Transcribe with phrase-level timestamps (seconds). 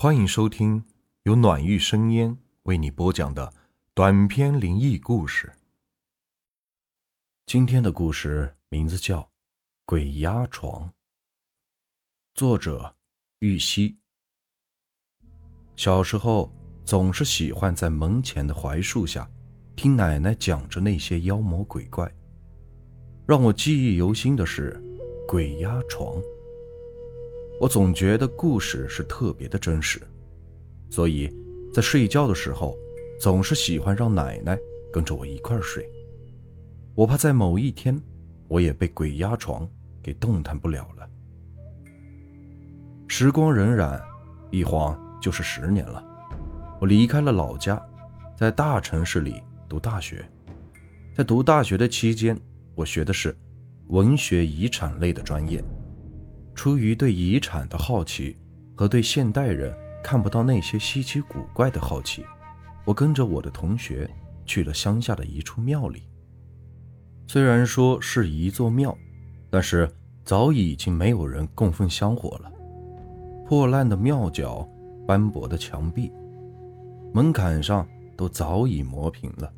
[0.00, 0.84] 欢迎收听
[1.24, 3.52] 由暖玉生烟为你播讲的
[3.94, 5.52] 短篇灵异故事。
[7.46, 9.22] 今天的故事名字叫
[9.84, 10.88] 《鬼压床》，
[12.32, 12.94] 作者
[13.40, 13.98] 玉溪。
[15.74, 16.48] 小时候
[16.84, 19.28] 总是喜欢在门前的槐树下
[19.74, 22.08] 听奶奶讲着那些妖魔鬼怪，
[23.26, 24.80] 让我记忆犹新的是
[25.26, 26.22] 鬼压床。
[27.60, 30.00] 我总觉得故事是特别的真实，
[30.90, 31.28] 所以
[31.74, 32.76] 在睡觉的时候，
[33.20, 34.56] 总是喜欢让奶奶
[34.92, 35.88] 跟着我一块睡。
[36.94, 38.00] 我怕在某一天，
[38.46, 39.68] 我也被鬼压床
[40.00, 41.08] 给动弹不了了。
[43.08, 44.00] 时光荏苒，
[44.52, 46.04] 一晃就是十年了。
[46.80, 47.80] 我离开了老家，
[48.36, 50.24] 在大城市里读大学。
[51.12, 52.38] 在读大学的期间，
[52.76, 53.36] 我学的是
[53.88, 55.60] 文学遗产类的专业。
[56.58, 58.36] 出于对遗产的好奇
[58.74, 59.72] 和对现代人
[60.02, 62.24] 看不到那些稀奇古怪的好奇，
[62.84, 64.10] 我跟着我的同学
[64.44, 66.02] 去了乡下的一处庙里。
[67.28, 68.98] 虽然说是一座庙，
[69.48, 69.88] 但是
[70.24, 72.50] 早已经没有人供奉香火了。
[73.46, 74.68] 破烂的庙角，
[75.06, 76.10] 斑驳的墙壁，
[77.14, 79.48] 门槛上都早已磨平了。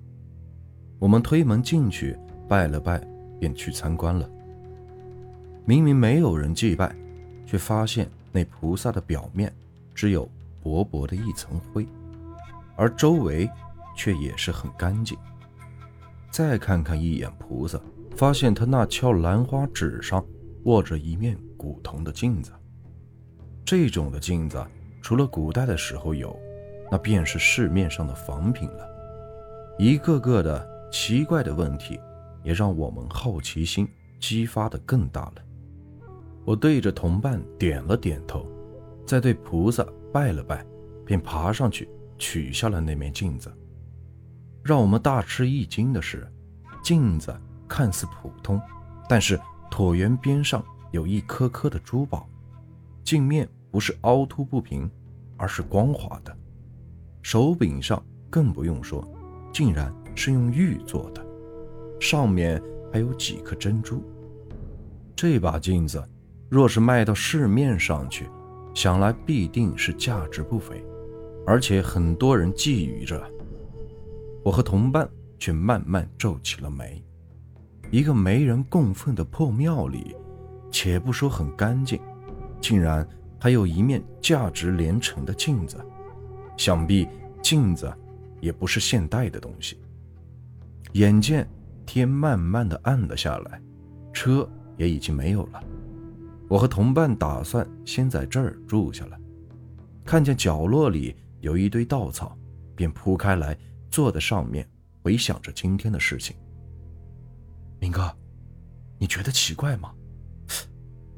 [0.98, 2.14] 我们推门进去，
[2.46, 3.02] 拜了拜，
[3.38, 4.28] 便去参观了。
[5.66, 6.96] 明明没有人祭拜，
[7.50, 9.52] 却发现那菩萨的表面
[9.92, 10.30] 只有
[10.62, 11.84] 薄薄的一层灰，
[12.76, 13.50] 而周围
[13.96, 15.18] 却也是很干净。
[16.30, 17.80] 再看看一眼菩萨，
[18.16, 20.24] 发现他那翘兰花指上
[20.62, 22.52] 握着一面古铜的镜子。
[23.64, 24.64] 这种的镜子，
[25.02, 26.38] 除了古代的时候有，
[26.88, 28.88] 那便是市面上的仿品了。
[29.76, 31.98] 一个个的奇怪的问题，
[32.44, 33.88] 也让我们好奇心
[34.20, 35.42] 激发的更大了。
[36.44, 38.46] 我对着同伴点了点头，
[39.06, 40.64] 再对菩萨拜了拜，
[41.04, 41.88] 便爬上去
[42.18, 43.52] 取下了那面镜子。
[44.62, 46.26] 让我们大吃一惊的是，
[46.82, 47.34] 镜子
[47.68, 48.60] 看似普通，
[49.08, 49.38] 但是
[49.70, 52.28] 椭圆边上有一颗颗的珠宝，
[53.04, 54.90] 镜面不是凹凸不平，
[55.36, 56.36] 而是光滑的。
[57.22, 59.06] 手柄上更不用说，
[59.52, 61.24] 竟然是用玉做的，
[62.00, 62.60] 上面
[62.92, 64.02] 还有几颗珍珠。
[65.14, 66.02] 这把镜子。
[66.50, 68.28] 若是卖到市面上去，
[68.74, 70.84] 想来必定是价值不菲，
[71.46, 73.24] 而且很多人觊觎着。
[74.42, 75.08] 我和同伴
[75.38, 77.00] 却慢慢皱起了眉。
[77.92, 80.16] 一个没人供奉的破庙里，
[80.72, 82.00] 且不说很干净，
[82.60, 83.08] 竟然
[83.38, 85.78] 还有一面价值连城的镜子。
[86.56, 87.06] 想必
[87.40, 87.92] 镜子
[88.40, 89.78] 也不是现代的东西。
[90.94, 91.48] 眼见
[91.86, 93.62] 天慢慢的暗了下来，
[94.12, 95.62] 车也已经没有了。
[96.50, 99.16] 我和同伴打算先在这儿住下来，
[100.04, 102.36] 看见角落里有一堆稻草，
[102.74, 103.56] 便铺开来
[103.88, 104.68] 坐在上面，
[105.00, 106.34] 回想着今天的事情。
[107.78, 108.12] 明哥，
[108.98, 109.94] 你觉得奇怪吗？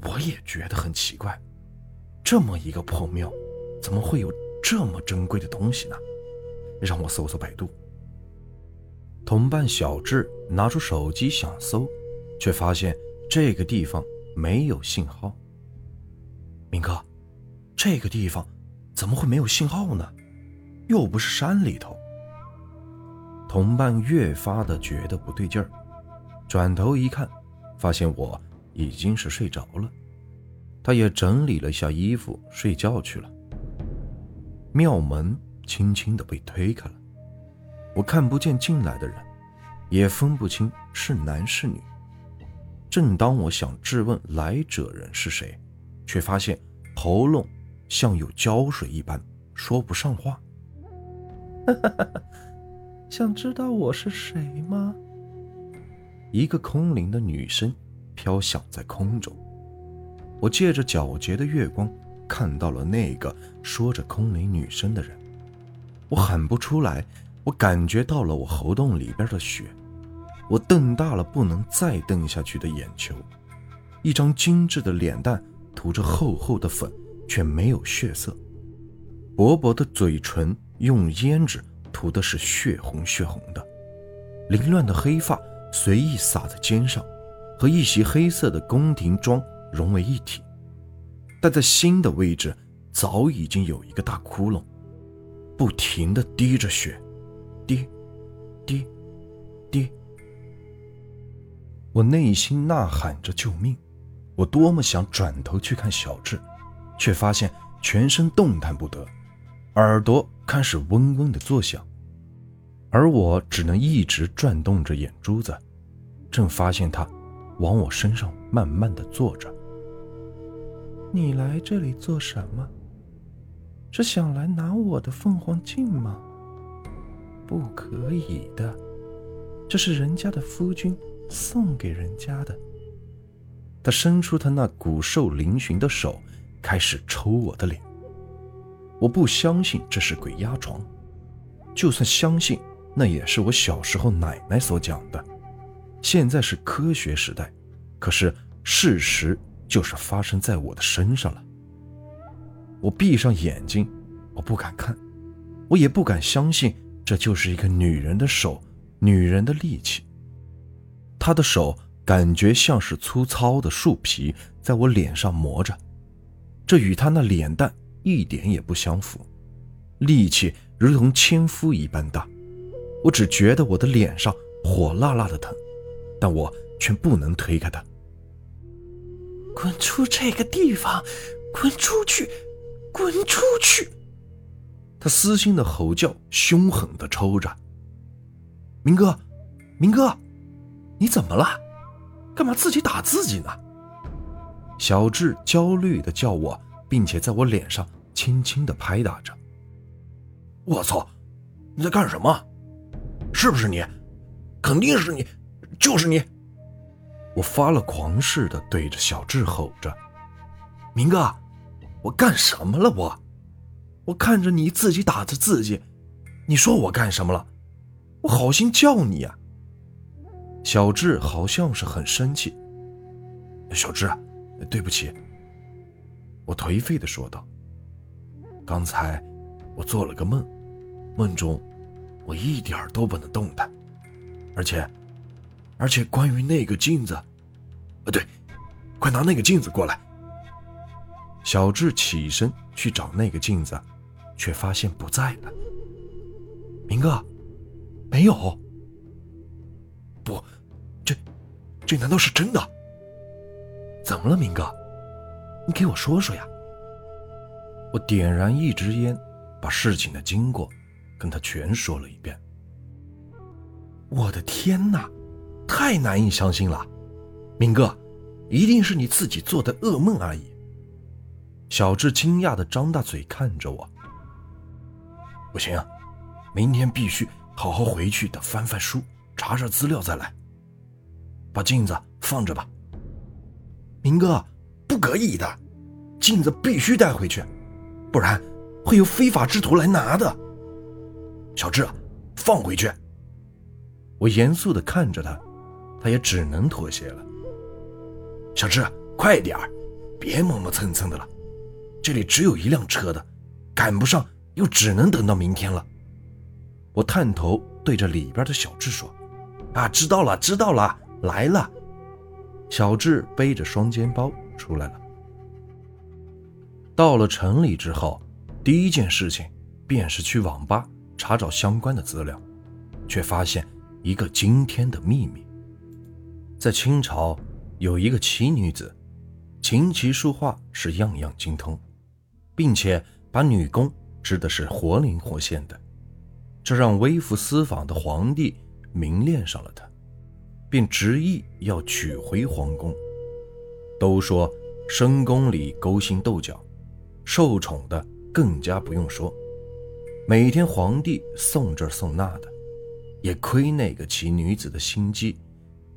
[0.03, 1.41] 我也觉得很奇怪，
[2.22, 3.32] 这么一个破庙，
[3.81, 4.31] 怎么会有
[4.62, 5.97] 这么珍贵的东西呢？
[6.78, 7.71] 让我搜搜百度。
[9.25, 11.88] 同伴小智拿出手机想搜，
[12.38, 12.94] 却发现
[13.31, 14.04] 这个地方。
[14.34, 15.34] 没有信号，
[16.70, 17.00] 明哥，
[17.76, 18.47] 这个地方
[18.94, 20.09] 怎么会没有信号呢？
[20.88, 21.97] 又不是山里头。
[23.48, 25.71] 同伴越发的觉得不对劲儿，
[26.48, 27.28] 转头一看，
[27.78, 28.41] 发现我
[28.72, 29.91] 已经是睡着了。
[30.82, 33.31] 他也整理了下衣服，睡觉去了。
[34.72, 36.94] 庙门轻轻的被推开了，
[37.94, 39.16] 我看不见进来的人，
[39.91, 41.81] 也分不清是男是女。
[42.92, 45.58] 正当我想质问来者人是谁，
[46.06, 46.58] 却发现
[46.94, 47.48] 喉咙
[47.88, 49.19] 像有胶水一般，
[49.54, 50.38] 说不上话。
[53.08, 54.94] 想知道我是谁吗？
[56.32, 57.75] 一个空灵的女声
[58.14, 59.34] 飘响在空中。
[60.38, 61.91] 我借着皎洁的月光，
[62.28, 65.18] 看到了那个说着空灵女声的人。
[66.10, 67.03] 我喊不出来，
[67.42, 69.65] 我感觉到了我喉咙里边的血。
[70.48, 73.15] 我瞪大了不能再瞪下去的眼球，
[74.03, 75.42] 一张精致的脸蛋
[75.74, 76.92] 涂着厚厚的粉，
[77.27, 78.30] 却没有血色；
[79.36, 81.62] 薄薄的嘴唇用胭脂
[81.92, 83.66] 涂的是血红血红的，
[84.50, 85.41] 凌乱的黑发
[85.72, 87.03] 随意洒在肩上，
[87.59, 89.42] 和一袭黑色的宫廷装
[89.72, 90.42] 融为一体。
[91.41, 92.54] 但在心的位置，
[92.92, 94.62] 早已经有一个大窟窿，
[95.56, 97.00] 不停的滴着血，
[97.66, 97.88] 滴，
[98.66, 98.86] 滴，
[99.71, 99.91] 滴。
[101.92, 103.77] 我内心呐喊着救命，
[104.34, 106.41] 我多么想转头去看小智，
[106.98, 107.50] 却发现
[107.83, 109.04] 全身动弹不得，
[109.74, 111.86] 耳朵开始嗡嗡的作响，
[112.91, 115.54] 而我只能一直转动着眼珠子，
[116.30, 117.06] 正发现他
[117.59, 119.53] 往我身上慢慢的坐着。
[121.12, 122.66] 你来这里做什么？
[123.91, 126.18] 是想来拿我的凤凰镜吗？
[127.47, 128.74] 不可以的，
[129.68, 130.97] 这是人家的夫君
[131.33, 132.57] 送给人家的。
[133.83, 136.21] 他伸出他那骨瘦嶙峋的手，
[136.61, 137.81] 开始抽我的脸。
[139.01, 140.81] 我不相信这是鬼压床，
[141.75, 142.61] 就算相信，
[142.95, 145.25] 那也是我小时候奶奶所讲的。
[146.03, 147.53] 现在是科学时代，
[147.99, 149.39] 可是事实。
[149.69, 151.43] 就是发生在我的身上了。
[152.79, 153.89] 我闭上眼睛，
[154.34, 154.95] 我不敢看，
[155.67, 156.75] 我也不敢相信，
[157.07, 158.63] 这就是一个女人的手，
[158.99, 160.05] 女人的力气。
[161.24, 165.72] 她的手感觉像是粗糙的树皮在我脸上磨着，
[166.66, 167.72] 这与他那脸蛋
[168.03, 169.24] 一点也不相符，
[169.98, 172.28] 力气如同千夫一般大。
[173.04, 174.34] 我只觉得我的脸上
[174.65, 175.54] 火辣辣的疼，
[176.21, 177.80] 但我却不能推开他。
[179.54, 181.04] 滚出这个地方！
[181.54, 182.28] 滚出去！
[182.92, 183.89] 滚出去！
[184.98, 187.48] 他撕心的吼叫，凶狠的抽着。
[188.83, 189.16] 明哥，
[189.78, 190.19] 明哥，
[191.03, 191.59] 你怎么了？
[192.33, 193.51] 干嘛自己打自己呢？
[194.78, 196.57] 小智焦虑的叫我，
[196.89, 197.84] 并且在我脸上
[198.15, 199.34] 轻轻的拍打着。
[200.65, 201.04] 我操！
[201.75, 202.41] 你在干什么？
[203.34, 203.84] 是不是你？
[204.63, 205.27] 肯定是你，
[205.77, 206.22] 就是你！
[207.34, 209.93] 我发了狂似的对着小智吼着
[210.95, 211.34] ：“明哥，
[212.01, 212.89] 我干什么了？
[212.91, 213.13] 我，
[214.05, 215.83] 我看着你自己打着自己，
[216.47, 217.45] 你说我干什么了？
[218.21, 219.34] 我好心叫你呀。”
[220.64, 222.54] 小智好像是很生气。
[223.72, 224.10] 小智，
[224.70, 225.12] 对不起。
[226.44, 227.47] 我颓废的说道
[228.66, 229.22] ：“刚才
[229.74, 230.47] 我做了个梦，
[231.16, 231.60] 梦中
[232.24, 233.70] 我一点都不能动弹，
[234.54, 234.88] 而且……”
[235.78, 237.24] 而且关于那个镜子，啊，
[238.04, 238.24] 对，
[239.00, 239.98] 快拿那个镜子过来。
[241.42, 243.80] 小智起身去找那个镜子，
[244.36, 245.50] 却发现不在了。
[246.86, 247.20] 明哥，
[248.12, 248.56] 没有。
[250.33, 250.45] 不，
[251.05, 251.15] 这，
[251.84, 252.61] 这难道是真的？
[254.05, 254.73] 怎么了，明哥？
[255.67, 256.47] 你给我说说呀。
[257.93, 259.17] 我点燃一支烟，
[259.61, 260.69] 把事情的经过
[261.19, 262.38] 跟他全说了一遍。
[264.09, 265.09] 我的天哪！
[265.69, 266.87] 太难以相信了，
[267.59, 267.97] 明哥，
[268.50, 270.52] 一定是你自己做的噩梦而已。
[271.71, 273.88] 小智惊讶的张大嘴看着我。
[275.52, 275.79] 不行，
[276.55, 279.00] 明天必须好好回去的翻翻书，
[279.37, 280.33] 查查资料再来。
[281.52, 282.67] 把镜子放着吧。
[284.02, 284.45] 明哥，
[284.88, 285.59] 不可以的，
[286.21, 287.43] 镜子必须带回去，
[288.11, 288.40] 不然
[288.85, 290.37] 会有非法之徒来拿的。
[291.55, 291.87] 小智，
[292.37, 292.90] 放回去。
[294.19, 295.38] 我严肃的看着他。
[296.05, 297.25] 他也只能妥协了。
[298.57, 298.85] 小智，
[299.17, 299.71] 快点儿，
[300.19, 301.25] 别磨磨蹭蹭的了。
[302.02, 303.25] 这里只有一辆车的，
[303.73, 305.87] 赶不上又只能等到明天了。
[306.93, 309.14] 我探头对着里边的小智说
[309.75, 311.71] ：“啊，知道了，知道了，来了。”
[312.71, 315.00] 小智背着双肩包出来了。
[316.95, 318.21] 到了城里之后，
[318.64, 319.47] 第一件事情
[319.87, 322.41] 便是去网吧查找相关的资料，
[323.09, 323.67] 却发现
[324.02, 325.45] 一个惊天的秘密。
[326.59, 327.38] 在清朝，
[327.79, 328.95] 有一个奇女子，
[329.61, 331.79] 琴棋书画是样样精通，
[332.55, 335.79] 并且把女工织的是活灵活现的，
[336.62, 338.55] 这让微服私访的皇帝
[338.93, 339.85] 迷恋上了她，
[340.71, 342.95] 便执意要娶回皇宫。
[343.99, 344.53] 都说
[344.89, 346.61] 深宫里勾心斗角，
[347.25, 349.33] 受宠的更加不用说，
[350.27, 352.49] 每天皇帝送这送那的，
[353.23, 355.37] 也亏那个奇女子的心机。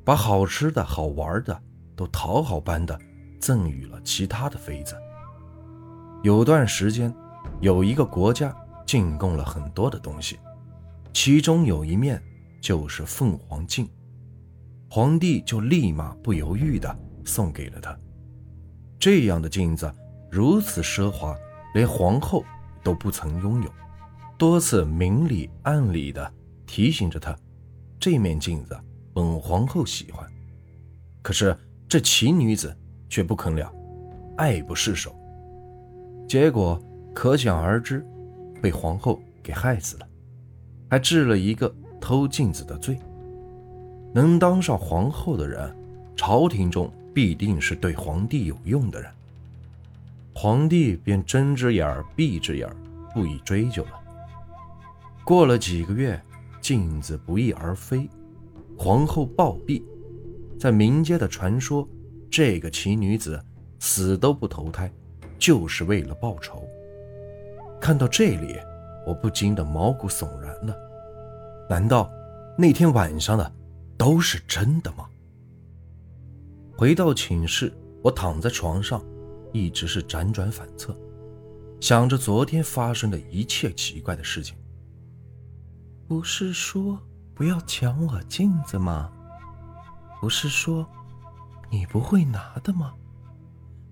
[0.04, 1.60] 把好吃的好玩的
[1.96, 2.96] 都讨好般的
[3.40, 4.94] 赠予了其他的妃子。
[6.22, 7.12] 有段时间，
[7.60, 10.38] 有一个国家进贡了很多的东西，
[11.12, 12.22] 其中有一面
[12.66, 13.88] 就是凤凰镜，
[14.90, 17.96] 皇帝就立马不犹豫的送给了他。
[18.98, 19.88] 这样的镜子
[20.32, 21.32] 如此奢华，
[21.74, 22.42] 连皇后
[22.82, 23.70] 都不曾拥有，
[24.36, 26.28] 多次明里暗里的
[26.66, 27.38] 提醒着他，
[28.00, 28.76] 这面镜子。
[29.14, 30.28] 本皇后喜欢，
[31.22, 31.56] 可是
[31.88, 32.76] 这奇女子
[33.08, 33.72] 却不肯了，
[34.38, 35.14] 爱不释手。
[36.28, 36.82] 结果
[37.14, 38.04] 可想而知，
[38.60, 40.08] 被皇后给害死了，
[40.90, 41.72] 还治了一个
[42.06, 42.96] 偷镜子的罪。
[44.14, 45.76] 能当上皇后的人，
[46.14, 49.10] 朝廷中必定是对皇帝有用的人。
[50.32, 52.70] 皇帝便睁只眼闭只眼，
[53.12, 53.90] 不予追究了。
[55.24, 56.22] 过了几个月，
[56.60, 58.08] 镜子不翼而飞，
[58.78, 59.82] 皇后暴毙。
[60.60, 61.88] 在民间的传说，
[62.30, 63.42] 这个奇女子
[63.80, 64.88] 死都不投胎，
[65.40, 66.62] 就是为了报仇。
[67.80, 68.60] 看到这里，
[69.04, 70.85] 我不禁的毛骨悚然了。
[71.68, 72.10] 难道
[72.56, 73.52] 那天晚上的
[73.98, 75.08] 都是真的吗？
[76.76, 77.72] 回到寝室，
[78.04, 79.02] 我躺在床上，
[79.52, 80.96] 一直是辗转反侧，
[81.80, 84.56] 想着昨天发生的一切奇怪的事情。
[86.06, 87.00] 不是说
[87.34, 89.10] 不要抢我镜子吗？
[90.20, 90.86] 不是说
[91.70, 92.94] 你不会拿的吗？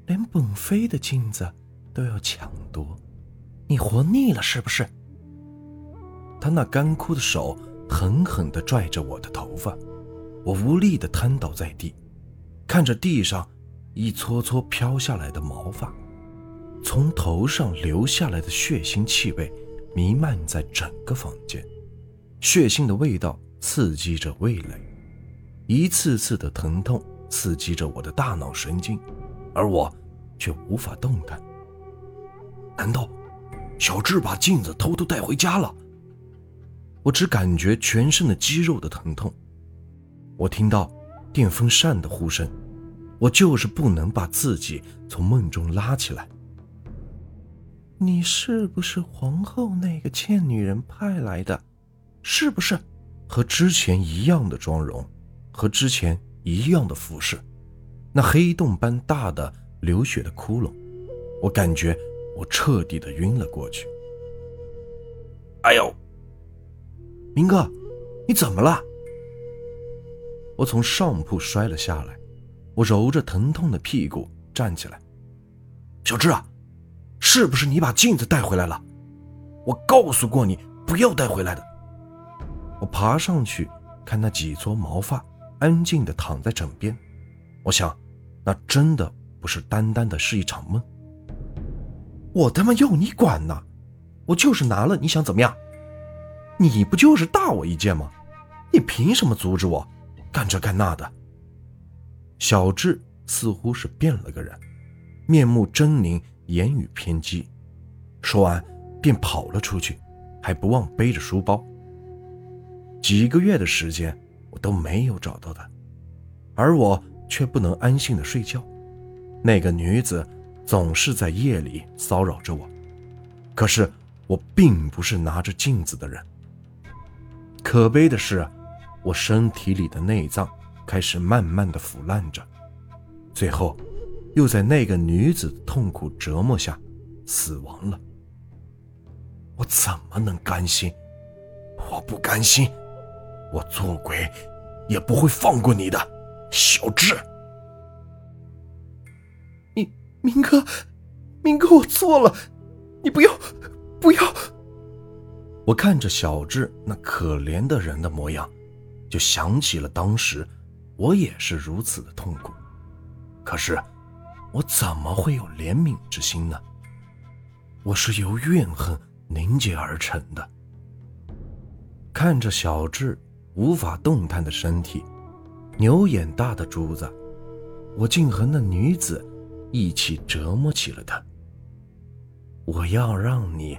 [0.06, 1.50] 连本妃的镜子
[1.92, 2.96] 都要抢夺，
[3.66, 4.86] 你活腻了是不是？
[6.44, 7.56] 他那干枯的手
[7.88, 9.74] 狠狠地拽着我的头发，
[10.44, 11.94] 我无力地瘫倒在地，
[12.66, 13.48] 看着地上
[13.94, 15.90] 一撮撮飘下来的毛发，
[16.84, 19.50] 从头上流下来的血腥气味
[19.96, 21.66] 弥漫在整个房间，
[22.42, 24.78] 血腥的味道刺激着味蕾，
[25.66, 29.00] 一次次的疼痛刺激着我的大脑神经，
[29.54, 29.90] 而我
[30.38, 31.40] 却无法动弹。
[32.76, 33.08] 难道
[33.78, 35.74] 小智把镜子偷偷带回家了？
[37.04, 39.30] 我只感觉全身的肌肉的疼痛，
[40.38, 40.90] 我听到
[41.34, 42.50] 电风扇的呼声，
[43.18, 46.26] 我就是不能把自己从梦中拉起来。
[47.98, 51.62] 你是不是皇后那个贱女人派来的？
[52.22, 52.78] 是不是？
[53.28, 55.06] 和之前一样的妆容，
[55.52, 57.38] 和之前一样的服饰，
[58.14, 60.72] 那黑洞般大的流血的窟窿，
[61.42, 61.94] 我感觉
[62.34, 63.86] 我彻底的晕了过去。
[65.64, 65.94] 哎呦！
[67.34, 67.68] 明哥，
[68.28, 68.80] 你怎么了？
[70.56, 72.16] 我从上铺摔了下来，
[72.76, 75.00] 我揉着疼痛的屁股站起来。
[76.04, 76.46] 小智啊，
[77.18, 78.80] 是不是你把镜子带回来了？
[79.66, 81.64] 我告诉过你不要带回来的。
[82.80, 83.68] 我爬上去
[84.04, 85.24] 看那几撮毛发
[85.58, 86.96] 安静的躺在枕边，
[87.64, 87.96] 我想，
[88.44, 90.80] 那真的不是单单的是一场梦。
[92.32, 93.60] 我他妈要你管呢？
[94.24, 95.52] 我就是拿了，你想怎么样？
[96.58, 98.10] 你不就是大我一届吗？
[98.72, 99.86] 你凭什么阻止我
[100.32, 101.12] 干这干那的？
[102.38, 104.52] 小智似乎是变了个人，
[105.26, 107.48] 面目狰狞，言语偏激，
[108.22, 108.62] 说完
[109.00, 109.98] 便跑了出去，
[110.42, 111.64] 还不忘背着书包。
[113.02, 114.16] 几个月的时间，
[114.50, 115.68] 我都没有找到他，
[116.54, 118.62] 而我却不能安心的睡觉。
[119.42, 120.26] 那个女子
[120.64, 122.68] 总是在夜里骚扰着我，
[123.54, 123.90] 可是
[124.26, 126.24] 我并不是拿着镜子的人。
[127.64, 128.46] 可悲的是，
[129.02, 130.48] 我身体里的内脏
[130.86, 132.40] 开始慢慢的腐烂着，
[133.32, 133.74] 最后，
[134.36, 136.78] 又在那个女子的痛苦折磨下
[137.26, 137.98] 死亡了。
[139.56, 140.92] 我怎么能甘心？
[141.90, 142.70] 我不甘心！
[143.52, 144.28] 我做鬼
[144.88, 145.98] 也不会放过你的，
[146.52, 147.16] 小智！
[149.74, 149.90] 明
[150.20, 150.62] 明哥，
[151.42, 152.32] 明哥，我错了，
[153.02, 153.30] 你不要，
[154.00, 154.22] 不要！
[155.66, 158.48] 我看着小智那可怜的人的模样，
[159.08, 160.46] 就想起了当时
[160.96, 162.52] 我也是如此的痛苦。
[163.42, 163.78] 可是
[164.52, 166.60] 我怎么会有怜悯之心呢？
[167.82, 170.50] 我是由怨恨凝结而成的。
[172.12, 173.18] 看着小智
[173.54, 175.02] 无法动弹的身体，
[175.78, 177.10] 牛眼大的珠子，
[177.96, 179.26] 我竟和那女子
[179.72, 181.22] 一起折磨起了他。
[182.66, 183.78] 我要让你。